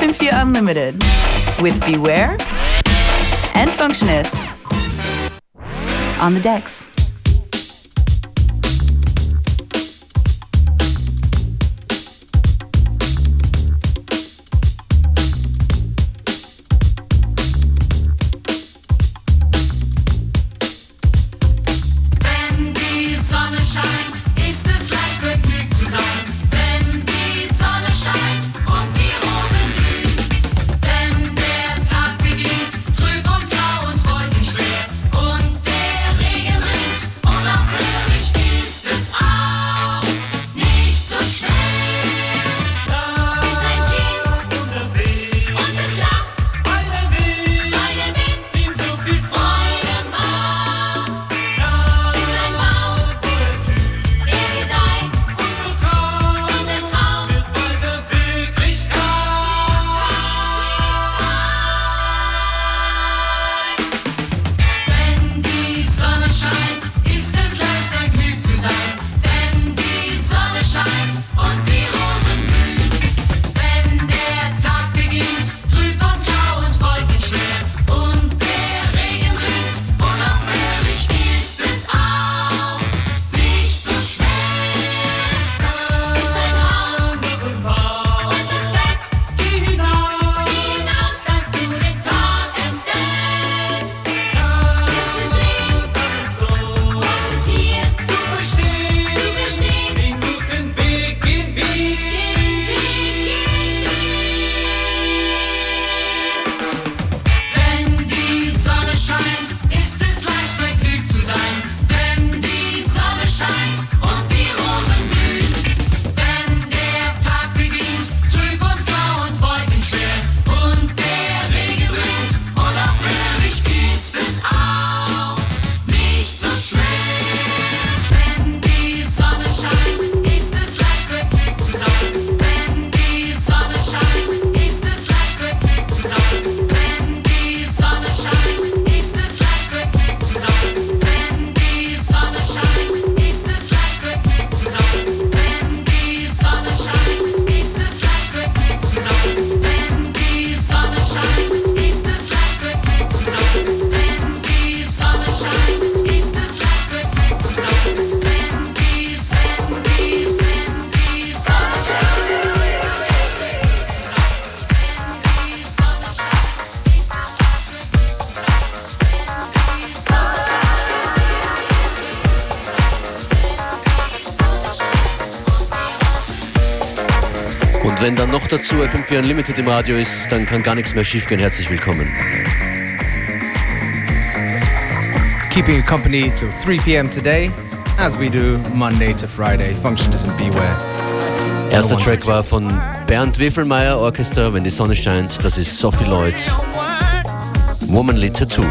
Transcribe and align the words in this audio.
FM4 0.00 0.30
Unlimited 0.32 0.94
with 1.60 1.78
Beware 1.84 2.30
and 3.54 3.68
Functionist 3.68 4.48
on 6.22 6.32
the 6.32 6.40
decks. 6.40 6.89
FM4 178.82 179.18
Unlimited 179.18 179.58
im 179.58 179.68
Radio 179.68 179.96
ist, 179.96 180.30
dann 180.30 180.46
kann 180.46 180.62
gar 180.62 180.74
nichts 180.74 180.94
mehr 180.94 181.04
schiefgehen. 181.04 181.40
Herzlich 181.40 181.70
willkommen. 181.70 182.08
Keeping 185.50 185.76
you 185.76 185.82
company 185.82 186.30
till 186.34 186.48
3 186.64 186.78
p.m. 186.78 187.10
today, 187.10 187.50
as 187.98 188.18
we 188.18 188.30
do 188.30 188.58
Monday 188.74 189.12
to 189.12 189.26
Friday. 189.26 189.74
Function 189.74 190.10
doesn't 190.12 190.36
beware. 190.36 190.76
Erster 191.70 191.98
Track 191.98 192.26
war 192.26 192.42
von 192.42 192.72
Bernd 193.06 193.38
Wefelmeier 193.38 193.98
Orchester, 193.98 194.52
Wenn 194.54 194.64
die 194.64 194.70
Sonne 194.70 194.96
scheint. 194.96 195.44
Das 195.44 195.58
ist 195.58 195.76
Sophie 195.76 196.04
Lloyd. 196.04 196.34
Womanly 197.86 198.30
Tattoo. 198.30 198.64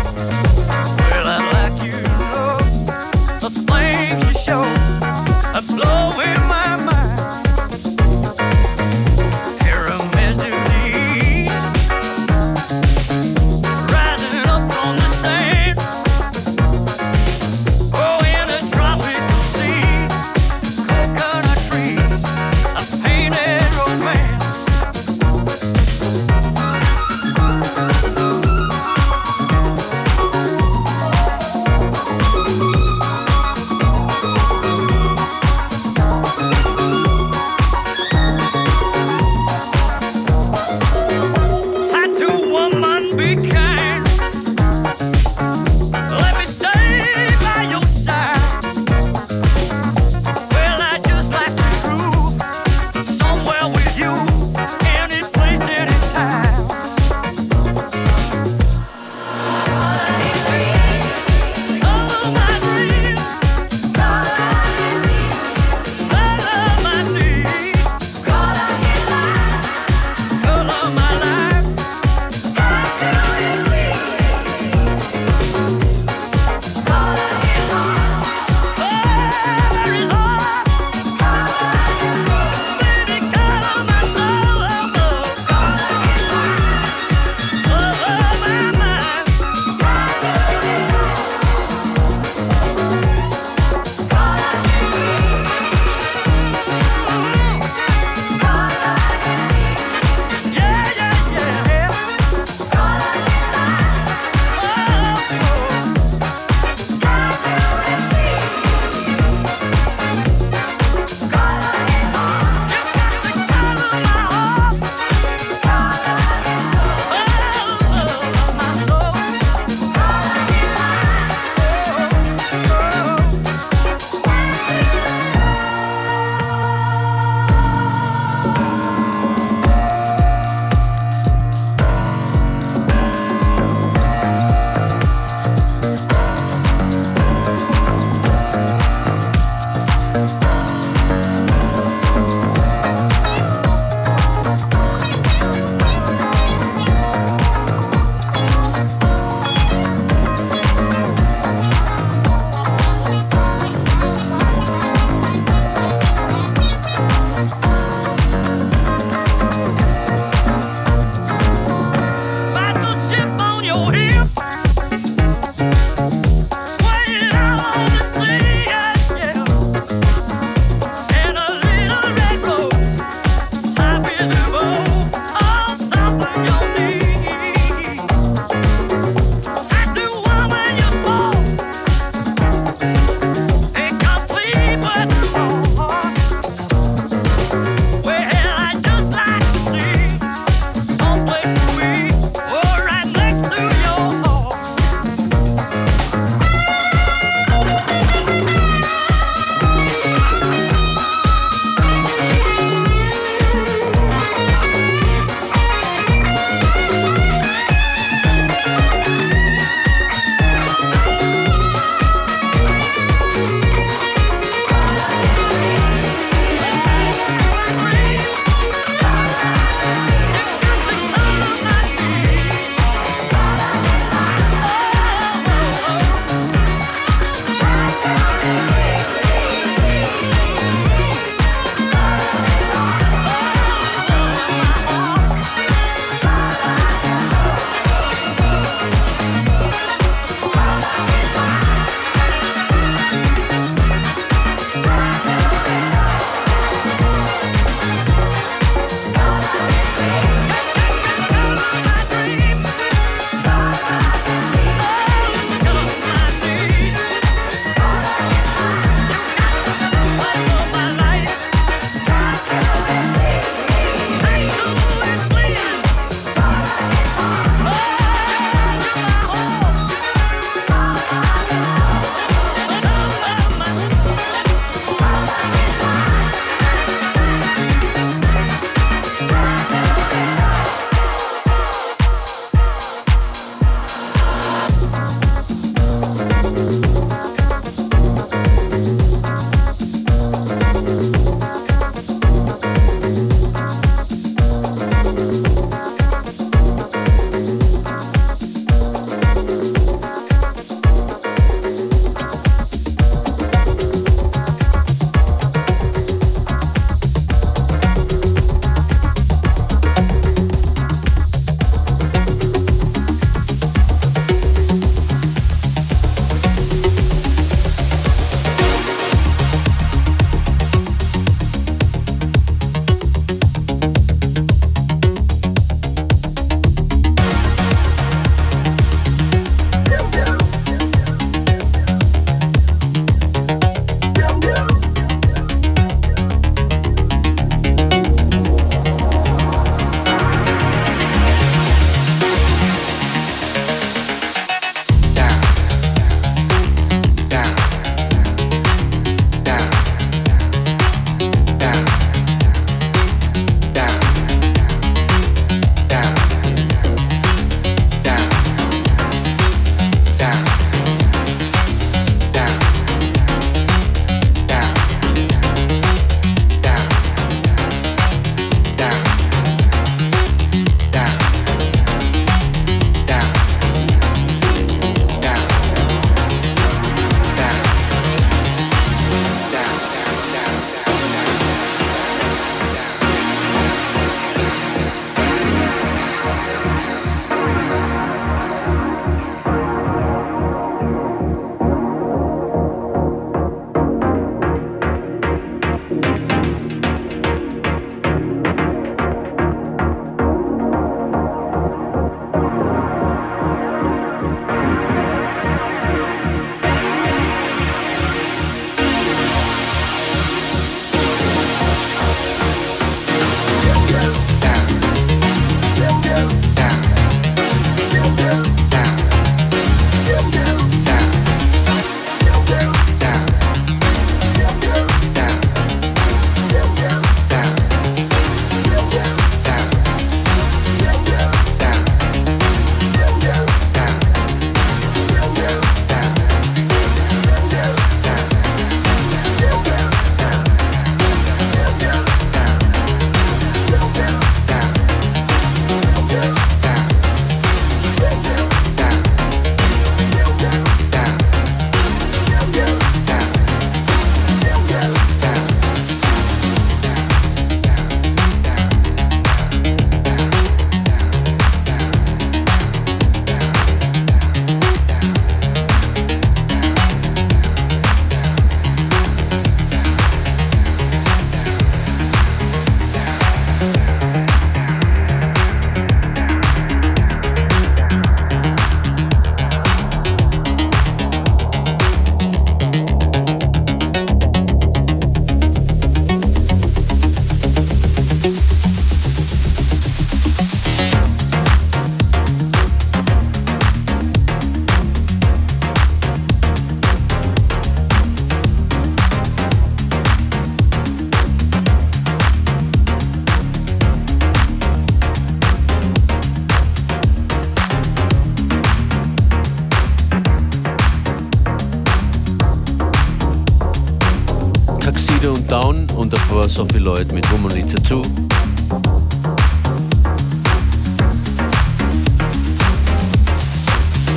Sophie 516.79 516.83
Lloyd 516.83 517.11
mit 517.11 517.29
Woman 517.31 517.51
Needs 517.53 517.75
a 517.75 517.79
Two. 517.79 518.01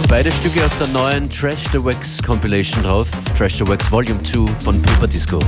Beide 0.09 0.31
Stücke 0.31 0.64
auf 0.64 0.76
der 0.78 0.88
neuen 0.88 1.28
Trash 1.28 1.64
the 1.73 1.83
Wax 1.85 2.23
Compilation 2.23 2.83
drauf, 2.83 3.11
Trash 3.37 3.59
the 3.59 3.66
Wax 3.66 3.90
Volume 3.90 4.23
2 4.23 4.47
von 4.61 4.81
Paper 4.81 5.09
Disco. 5.09 5.38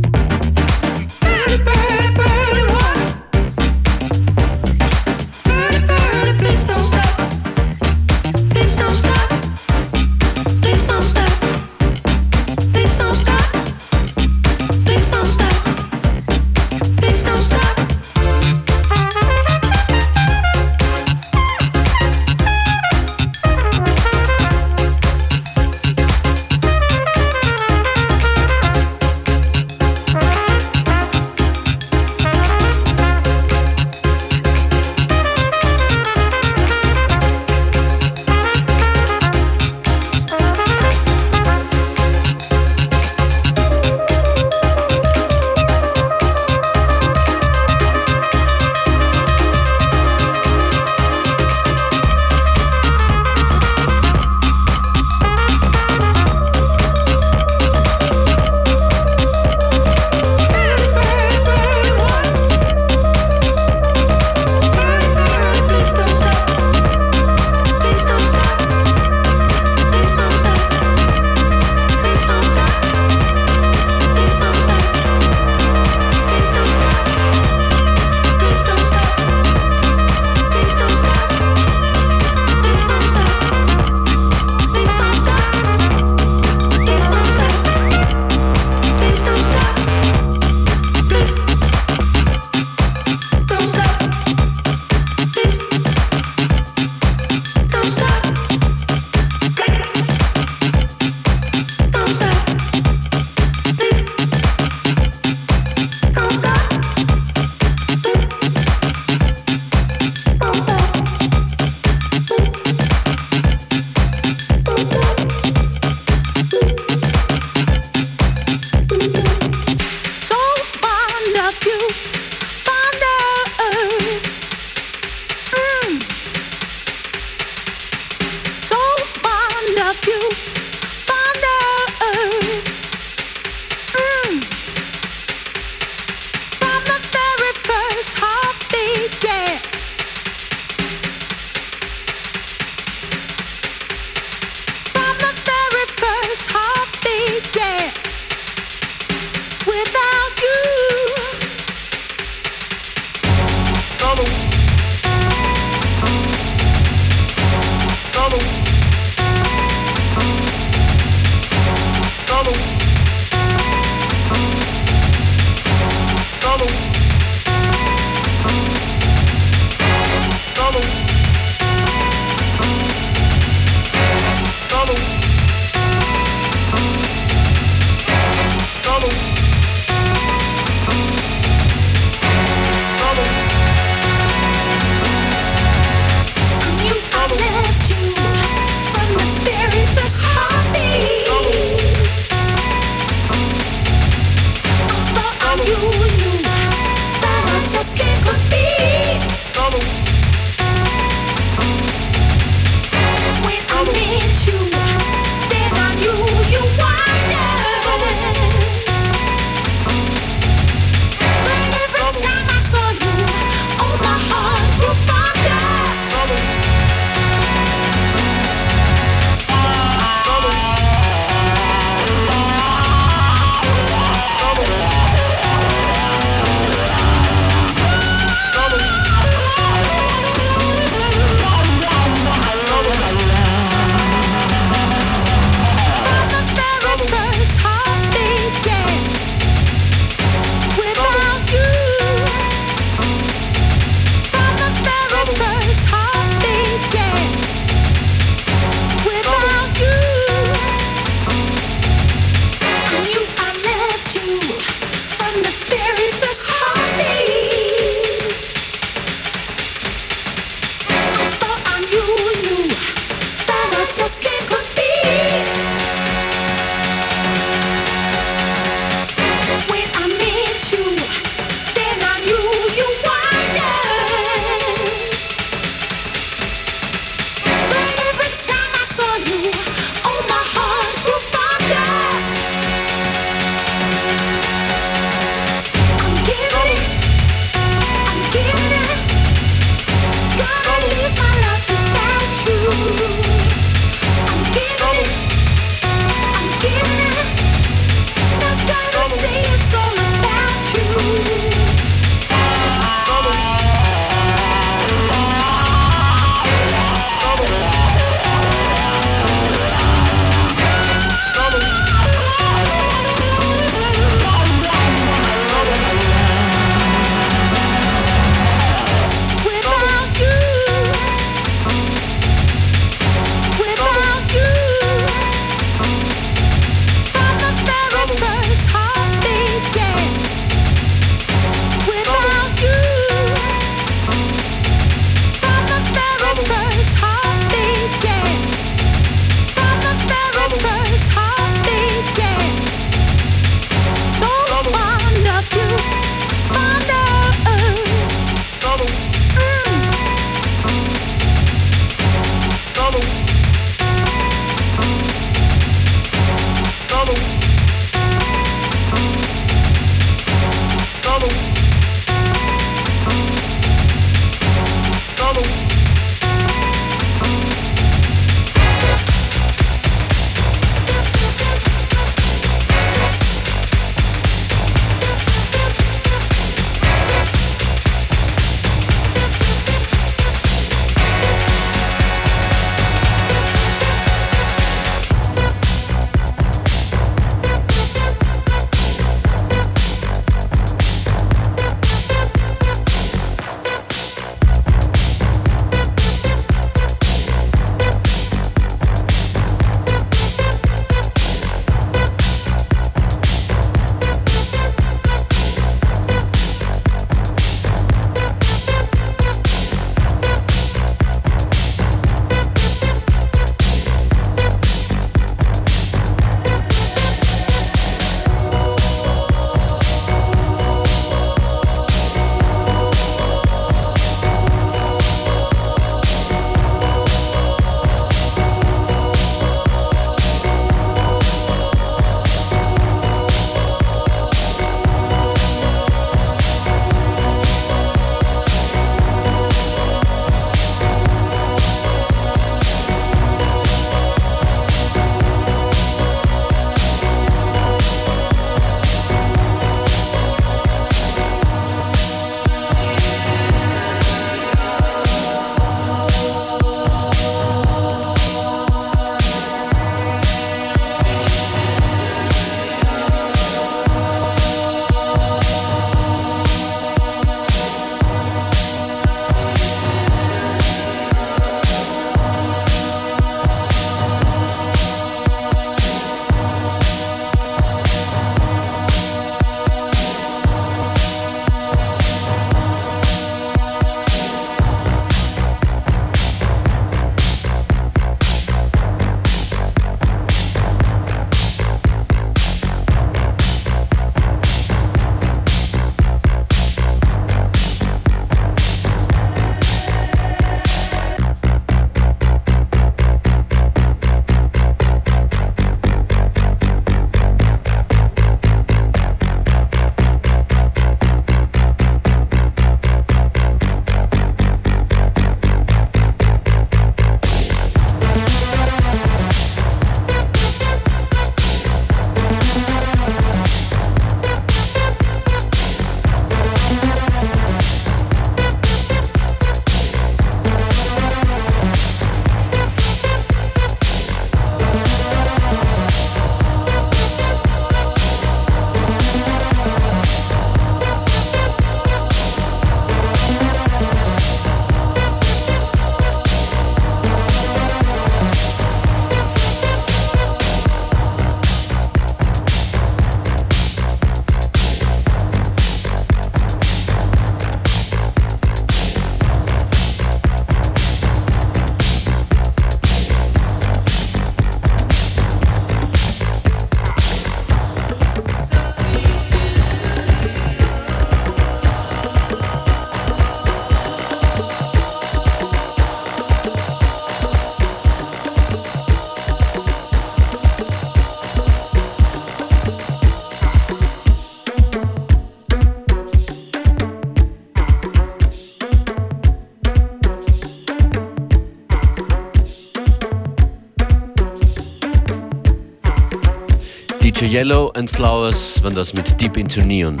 Yellow 597.36 597.70
and 597.74 597.90
Flowers 597.90 598.58
waren 598.62 598.74
das 598.74 598.94
mit 598.94 599.20
Deep 599.20 599.36
into 599.36 599.60
Neon. 599.60 600.00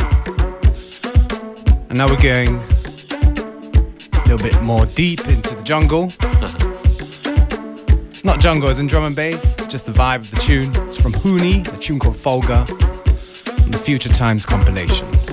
And 1.90 1.98
now 1.98 2.06
we're 2.06 2.16
going 2.16 2.58
a 4.14 4.22
little 4.26 4.38
bit 4.38 4.58
more 4.62 4.86
deep 4.86 5.28
into 5.28 5.54
the 5.54 5.62
jungle. 5.62 6.04
Not 8.24 8.40
jungle 8.40 8.70
as 8.70 8.80
in 8.80 8.86
drum 8.86 9.04
and 9.04 9.14
bass, 9.14 9.54
just 9.68 9.84
the 9.84 9.92
vibe 9.92 10.20
of 10.20 10.30
the 10.30 10.38
tune. 10.38 10.70
It's 10.86 10.96
from 10.96 11.12
Hooney, 11.12 11.60
a 11.74 11.76
tune 11.76 11.98
called 11.98 12.14
Folga, 12.14 12.66
on 13.62 13.70
the 13.70 13.76
Future 13.76 14.08
Times 14.08 14.46
compilation. 14.46 15.25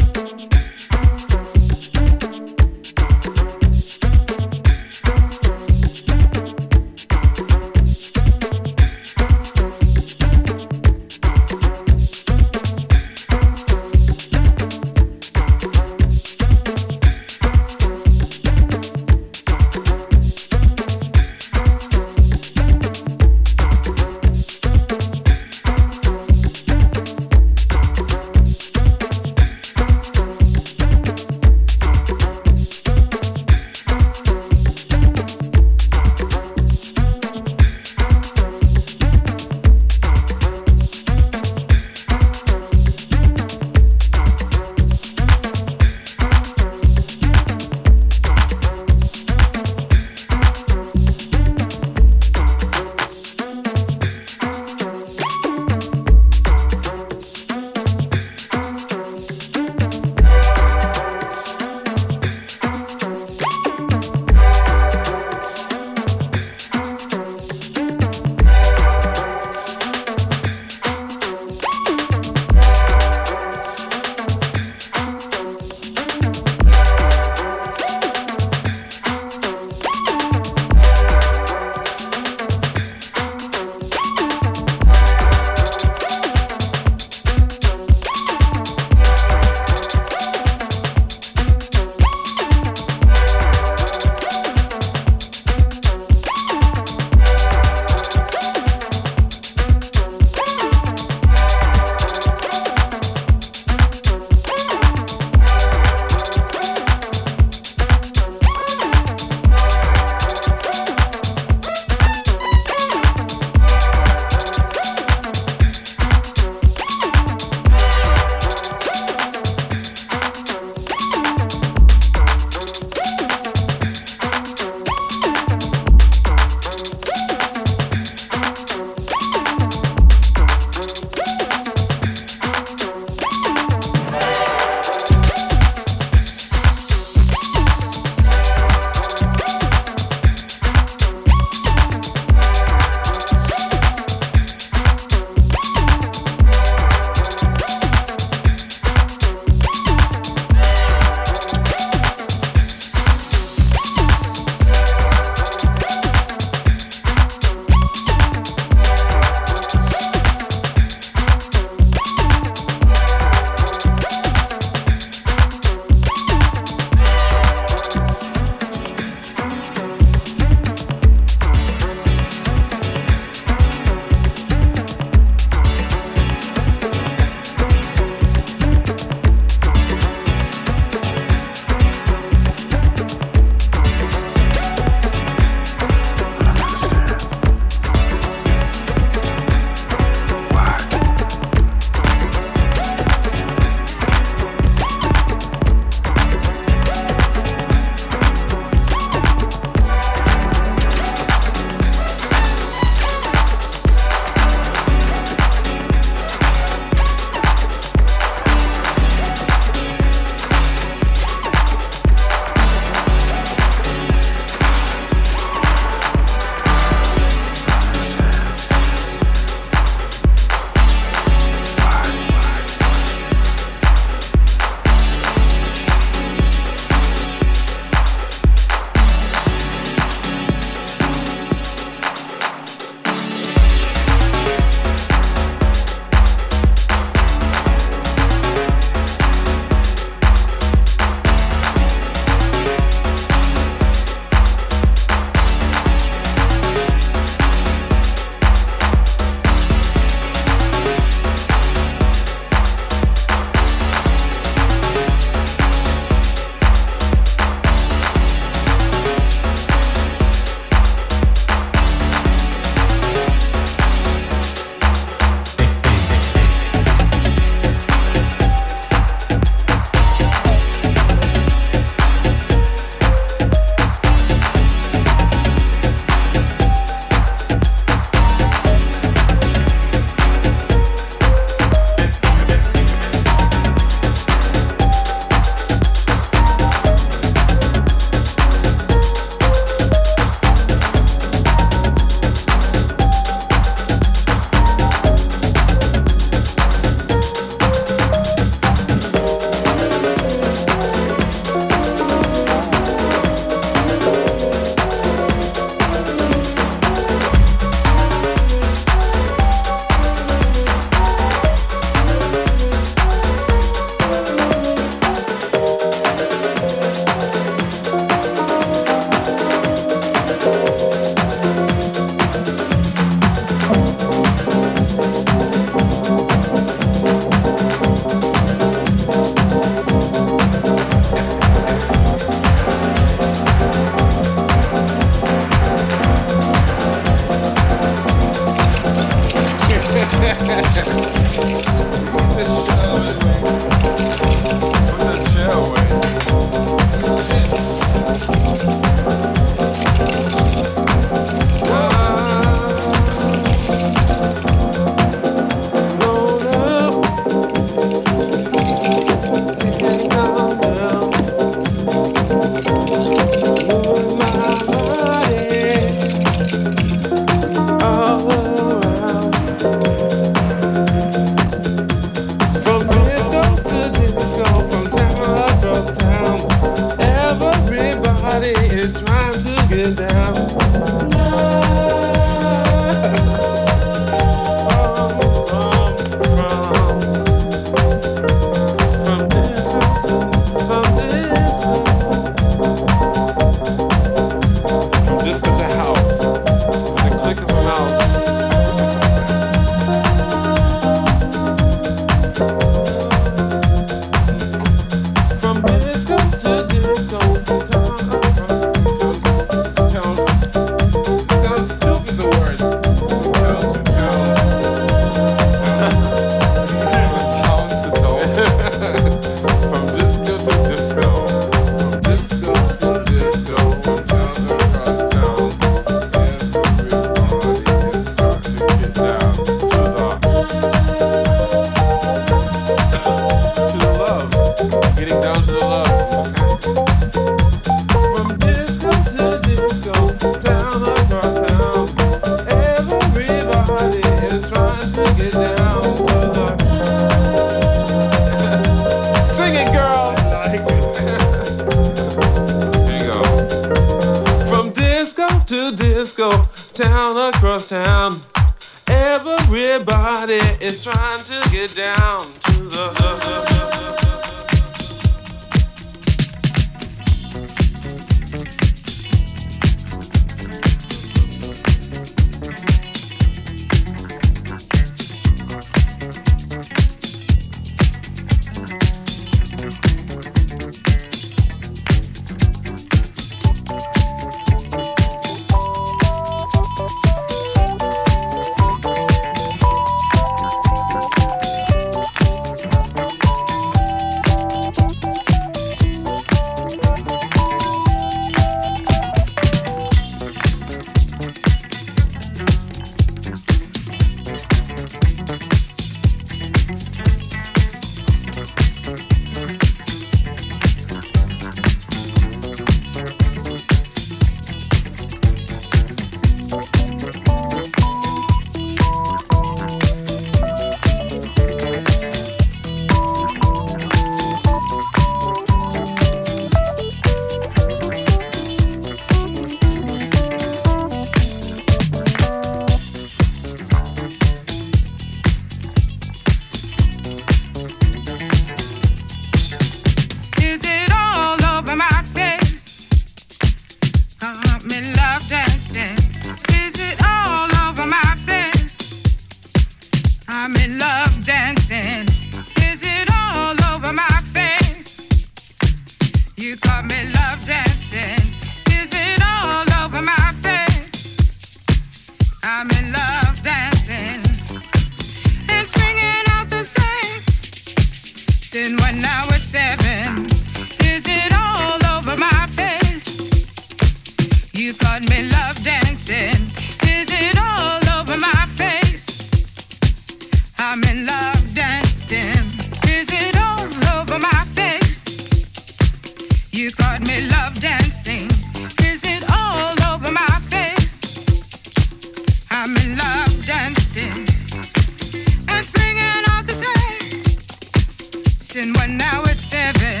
and 598.55 598.75
one 598.77 598.97
now 598.97 599.21
it's 599.23 599.45
seven. 599.45 600.00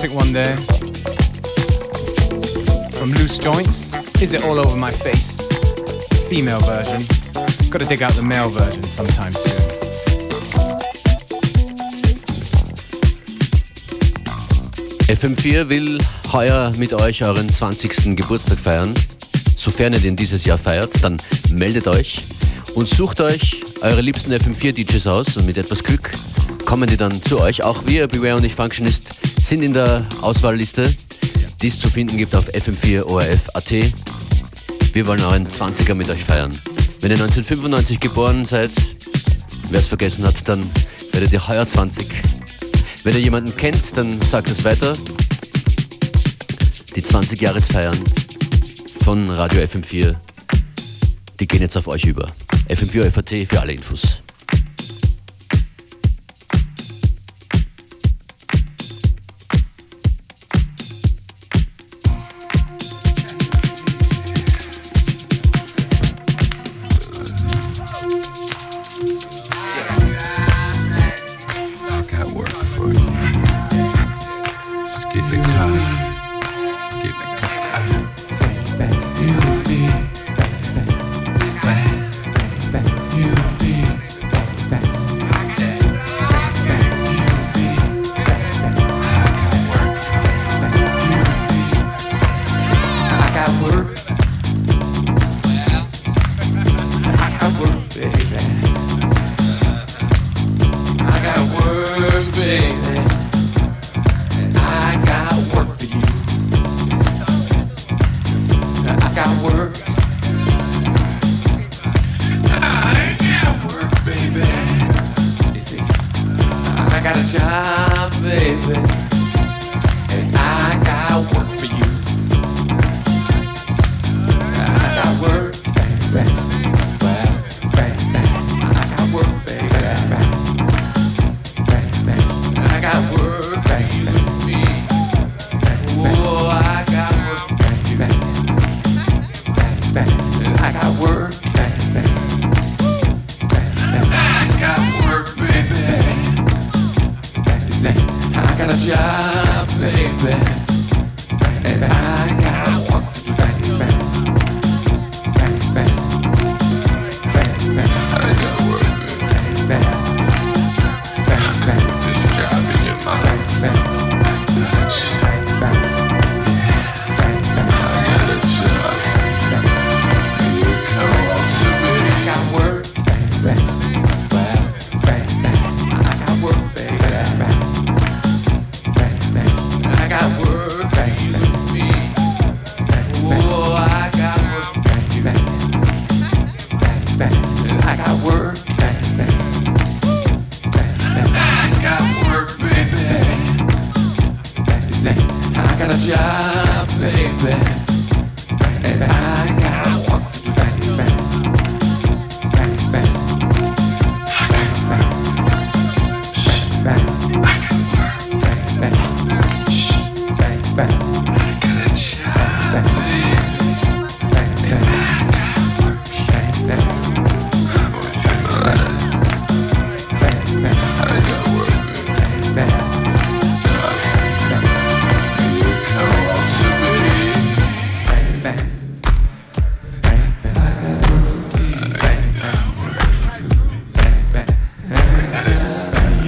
Classic 0.00 0.18
one 0.18 0.32
there. 0.32 0.56
From 2.92 3.12
Loose 3.12 3.38
Joints. 3.38 3.90
Is 4.22 4.32
it 4.32 4.42
all 4.44 4.58
over 4.58 4.74
my 4.74 4.90
face? 4.90 5.46
Female 6.26 6.60
version. 6.60 7.04
Gotta 7.70 7.84
dig 7.84 8.02
out 8.02 8.14
the 8.14 8.22
male 8.22 8.48
version 8.48 8.82
sometime 8.88 9.32
soon. 9.32 9.60
FM4 15.08 15.68
will 15.68 15.98
heuer 16.32 16.72
mit 16.78 16.94
euch 16.94 17.22
euren 17.22 17.52
20. 17.52 18.16
Geburtstag 18.16 18.58
feiern. 18.58 18.94
Sofern 19.56 19.92
ihr 19.92 20.00
den 20.00 20.16
dieses 20.16 20.46
Jahr 20.46 20.56
feiert, 20.56 21.04
dann 21.04 21.20
meldet 21.50 21.86
euch 21.86 22.22
und 22.74 22.88
sucht 22.88 23.20
euch 23.20 23.62
eure 23.82 24.00
liebsten 24.00 24.32
FM4-DJs 24.32 25.06
aus 25.08 25.36
und 25.36 25.44
mit 25.44 25.58
etwas 25.58 25.82
Glück 25.82 26.10
kommen 26.70 26.88
die 26.88 26.96
dann 26.96 27.20
zu 27.24 27.40
euch. 27.40 27.64
Auch 27.64 27.84
wir, 27.86 28.06
Beware 28.06 28.36
und 28.36 28.44
ich 28.44 28.54
Functionist, 28.54 29.12
sind 29.42 29.64
in 29.64 29.74
der 29.74 30.06
Auswahlliste, 30.20 30.94
die 31.60 31.66
es 31.66 31.80
zu 31.80 31.88
finden 31.88 32.16
gibt 32.16 32.32
auf 32.36 32.48
fm4orf.at. 32.48 33.70
Wir 34.92 35.06
wollen 35.08 35.20
euren 35.20 35.48
20er 35.48 35.94
mit 35.94 36.08
euch 36.08 36.22
feiern. 36.22 36.52
Wenn 37.00 37.10
ihr 37.10 37.16
1995 37.16 37.98
geboren 37.98 38.46
seid, 38.46 38.70
wer 39.70 39.80
es 39.80 39.88
vergessen 39.88 40.24
hat, 40.24 40.48
dann 40.48 40.70
werdet 41.10 41.32
ihr 41.32 41.48
heuer 41.48 41.66
20. 41.66 42.06
Wenn 43.02 43.16
ihr 43.16 43.20
jemanden 43.20 43.56
kennt, 43.56 43.96
dann 43.96 44.22
sagt 44.22 44.48
es 44.48 44.62
weiter. 44.62 44.96
Die 46.94 47.02
20-Jahresfeiern 47.02 47.98
von 49.02 49.28
Radio 49.28 49.62
FM4, 49.62 50.14
die 51.40 51.48
gehen 51.48 51.62
jetzt 51.62 51.76
auf 51.76 51.88
euch 51.88 52.04
über. 52.04 52.28
FM4 52.68 53.10
FAT 53.10 53.48
für 53.48 53.60
alle 53.60 53.72
Infos. 53.72 54.22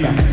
Yeah. 0.03 0.32